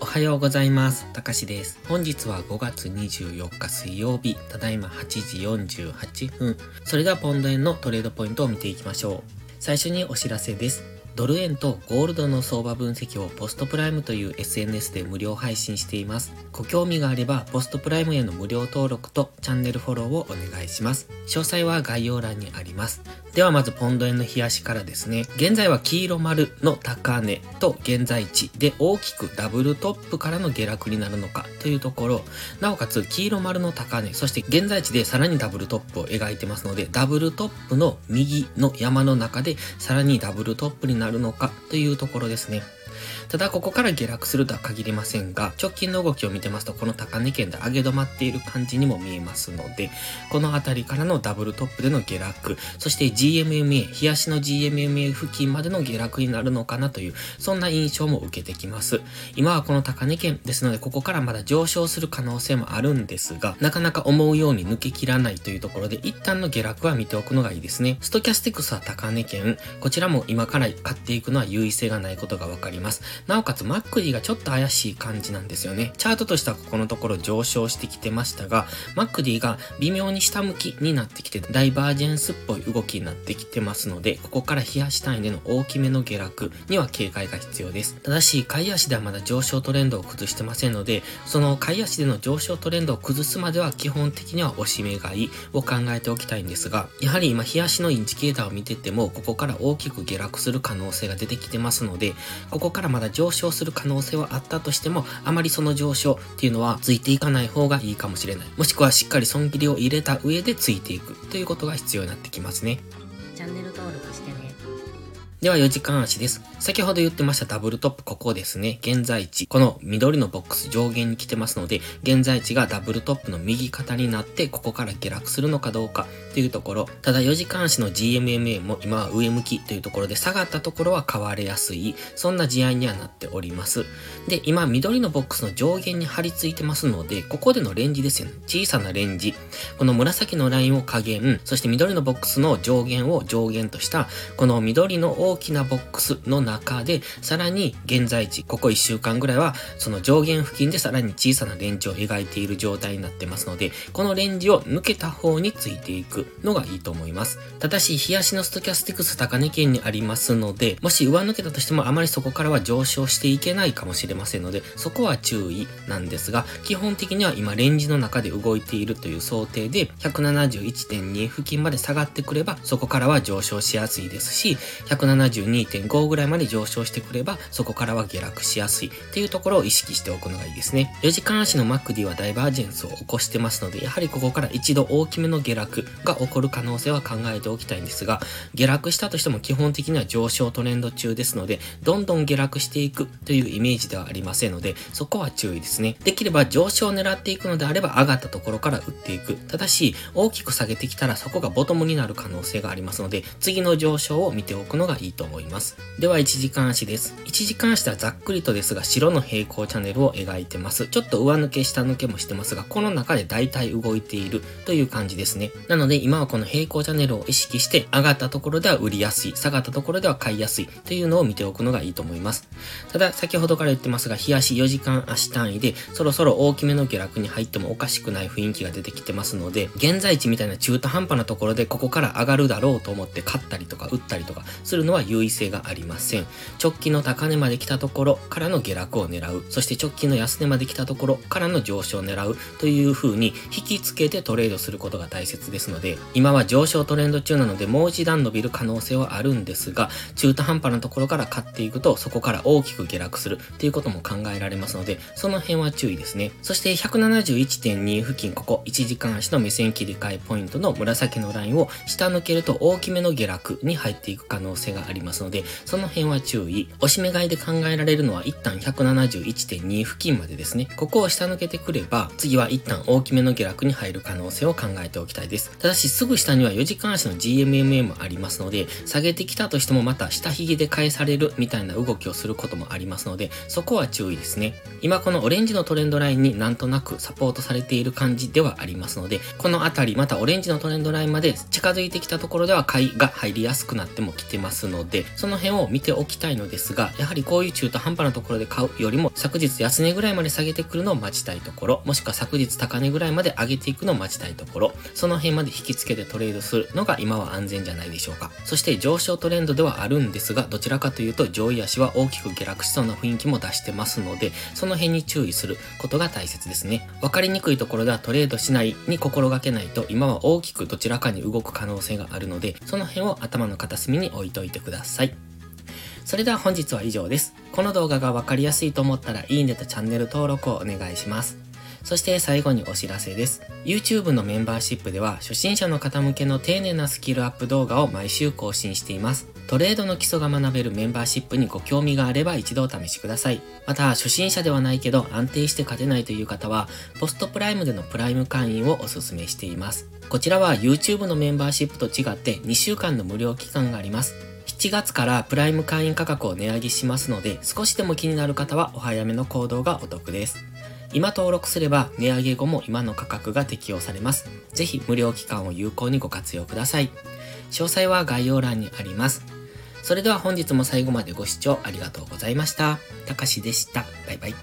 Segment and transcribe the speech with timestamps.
[0.00, 1.06] おはようございます。
[1.12, 1.78] たかしです。
[1.88, 5.06] 本日は5月24日水曜日、ただいま8
[5.66, 6.56] 時48分。
[6.84, 9.22] それではポンド円のトレードポイントを見ていきましょう。
[9.58, 10.84] 最初にお知らせです。
[11.16, 16.34] ドル円とゴールドの相場分析をポストプライムという SNS で無料配信しています。
[16.52, 21.08] ご興味があればポストプライムへの無料登録とチャンネルフォローをお願いします。
[21.26, 23.00] 詳細は概要欄にあります。
[23.36, 25.26] ではまずポンド円の冷やしからですね。
[25.36, 32.24] 現在は黄色丸の高値と現在地で大きくダブルトップからの下落になるのかというところ、
[32.62, 42.62] なおかつ黄色丸の高値、そして現在地でさらにダブルトップを描いてますので、ダブルトップの右の山の中でさらにダブルトップになるのかというところですね。
[43.28, 49.90] ただここから下落するとは限りませんが、直近の動きを見てますと、この高値圏で上げ止まっている感じにも見えますので、
[50.30, 59.00] この辺りからのダブルトップでの下落、そして GMMA、冷やしの GMMA 付近までの下落になるのかなという、そんな印象も受けてきます。
[59.34, 67.98] 今はこの高値圏ですので、ここからまだ上昇する可能性もあるんですが、なかなか思うように抜けきらないというところで、一旦の下落は見ておくのがいいですね。
[68.00, 72.85] ストキャスティクスは高値圏、こちらも今から買っていくのは優位性がないことがわかります。
[73.26, 75.92] なおかつ MACD がちょっと怪しい感じなんですよね。
[75.98, 87.94] チャートとしてはここのところ上昇してきてましたが、 MACD が微妙に下向きになってきて、ダイバージェンスっぽい動きになってきてますので、ここから日足単位での大きめの下落には警戒が必要です。
[87.96, 102.14] ただし、下位足ではまだ上昇トレンドを崩してませんので、その下位足での上昇トレンドを崩すまでは基本的には押し目買いを考えておきたいんですが、やはり今日足のインジケーターを見てても、ここから大きく下落する可能性が出てきてますので、
[102.50, 108.46] ここからまだ上昇する可能性はあったとしても、あまりその上昇っていうのはついていかない方がいいかもしれない。
[108.58, 112.80] もしくはしっかり損切りを入れた上でついていくということが必要になってきますね。
[113.34, 114.36] チャンネル登録してね。
[115.40, 116.42] では4時間足です。
[116.58, 118.78] 先ほど言ってましたダブルトップここですね。
[118.82, 119.46] 現在地。
[119.46, 126.06] この緑のボックス上限に来てますので、現在地がダブルトップの右肩になって、ここから下落するのかどうか
[126.36, 126.86] というところ。
[127.00, 131.94] ただ4時間足の GMMA も今は上向きというところで下がったところは買われやすい。
[132.14, 133.86] そんな試合にはなっております。
[134.28, 138.34] で、今緑のボックスの上限に張り付いてますので、ここでのレンジですよね。
[138.46, 139.32] 小さなレンジ。
[139.78, 157.38] この紫のラインを下限、そして緑のボックスの上限を上限とした、この緑の大きなボックスの中で、さらに現在地、ここ1週間ぐらいは、その上限付近でさらに小さなレンジを描いている状態になってますので、このレンジを抜けた方についていくのがいいと思います。
[157.58, 174.56] ただし、冷やしのストキャスティクス高値圏にありますので、もし上抜けたとしてもあまりそこからは上昇していけないかもしれませんので、そこは注意なんですが、基本的には今レンジの中で動いているという想定で、171.2付近まで下がってくれば、そこからは上昇しやすいですし、
[174.86, 180.94] 172.5ぐらいまで上昇してくれば、そこからは下落しやすいっていうところを意識しておくのがいいですね。
[181.02, 188.20] 4時間足の MACD はダイバージェンスを起こしてますので、やはりここから一度大きめの下落が起こる可能性は考えておきたいんですが、
[188.54, 195.96] 下落したとしても基本的には上昇トレンド中ですので、どんどん下落していくというイメージではありませんので、そこは注意ですね。
[196.04, 199.34] できれば上昇を狙っていくのであれば上がったところから打っていく。
[199.34, 205.76] ただし、大きく下げてきたらそこがボトムになる可能性がありますので、次の上昇を見ておくのがいいと思います。
[205.98, 207.14] では1時間足です。
[207.24, 210.88] 1時間足ではざっくりとですが白の平行チャンネルを描いてます。
[210.88, 215.50] ちょっと上抜け下抜けもしてますが、この中で大体動いているという感じですね。
[215.68, 222.48] なので今はこの平行チャンネルを意識して上がったところでは売りやすい、下がったところでは買いやすいというのを見ておくのがいいと思います。
[222.92, 236.26] ただ先ほどから言ってますが、日足4時間足単位でそろそろ大きめの下落に入ってもおかしくない雰囲気が出てきてますので、現在地みたいな中途半端なところでここから上がるだろうと思って買ったりとか売ったりとかするのは優位性がありません。
[236.62, 239.44] 直近の高値まで来たところからの下落を狙う。
[239.50, 256.32] そして直近の安値まで来たところからの上昇を狙うという風に引きつけてトレードすることが大切ですので、今は上昇トレンド中なのでもう一段伸びる可能性はあるんですが、中途半端なところから買っていくとそこから大きく下落するっていうことも考えられますので、その辺は注意ですね。
[256.42, 266.68] そして171.2付近、ここ1時間足の目線切り替えポイントの紫のラインを下抜けると大きめの下落に入っていく可能性がありますので、その辺は注意。
[266.78, 270.68] 押し目買いで考えられるのは一旦171.2付近までですね。
[270.76, 275.50] ここを下抜けてくれば、次は一旦大きめの下落に入る可能性を考えておきたいです。
[275.58, 284.54] ただしすぐ下には4時間足の GMMM ありますので、下げてきたとしてもまた下髭で返されるみたいな動きをすることもありますので、そこは注意ですね。
[284.82, 308.30] 今このオレンジのトレンドラインになんとなくサポートされている感じではありますので、このあたりまたオレンジのトレンドラインまで近づいてきたところでは買いが入りやすくなってもきてますので、その辺を見ておきたいのですが、やはりこういう中途半端なところで買うよりも昨日安値ぐらいまで下げてくるのを待ちたいところ、もしくは昨日高値ぐらいまで上げていくのを待ちたいところ、その辺まで引き付けてトレードするのが今は安全じゃないでしょうか。
[308.44, 316.88] そして上昇トレンドではあるんですが、どちらかというと上位足は大きく下落しそうな雰囲気も出してますので、その辺に注意することが大切ですね。
[317.02, 325.14] わかりにくいところではトレードしないに心がけないと今は大きくどちらかに動く可能性があるので、その辺を頭の片隅に置いといてください。
[326.04, 327.34] それでは本日は以上です。
[327.50, 331.45] この動画がわかりやすいと思ったらいいねとチャンネル登録をお願いします。
[331.86, 333.42] そして最後にお知らせです。
[333.64, 339.28] YouTube のメンバーシップでは初心者の方向けの丁寧なスキルアップ動画を毎週更新しています。
[339.46, 343.40] トレードの基礎が学べるメンバーシップにご興味があれば一度お試しください。
[343.68, 346.66] また、初心者ではないけど安定して勝てないという方は、
[346.98, 349.88] ポストプライムでのプライム会員をお勧めしています。
[350.08, 354.16] こちらは YouTube のメンバーシップと違って2週間の無料期間があります。
[354.46, 360.44] 7月からプライム会員価格を値上げしますので、少しでも気になる方はお早めの行動がお得です。
[360.92, 364.28] 今登録すれば値上げ後も今の価格が適用されます。
[364.52, 366.90] ぜひ無料期間を有効にご活用ください。
[367.50, 369.24] 詳細は概要欄にあります。
[369.82, 372.78] それでは本日も最後までご視聴ありがとうございました。
[373.06, 373.84] たかしでした。
[374.06, 374.34] バイバイ。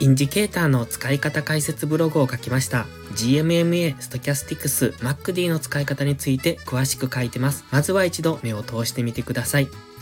[0.00, 2.86] インジケーターの使い方解説ブログを書きました。
[3.14, 7.64] GMMA、ストキャスティクス、 MACD の使い方について詳しく書いてます。
[7.72, 9.68] まずは一度目を通してみてください。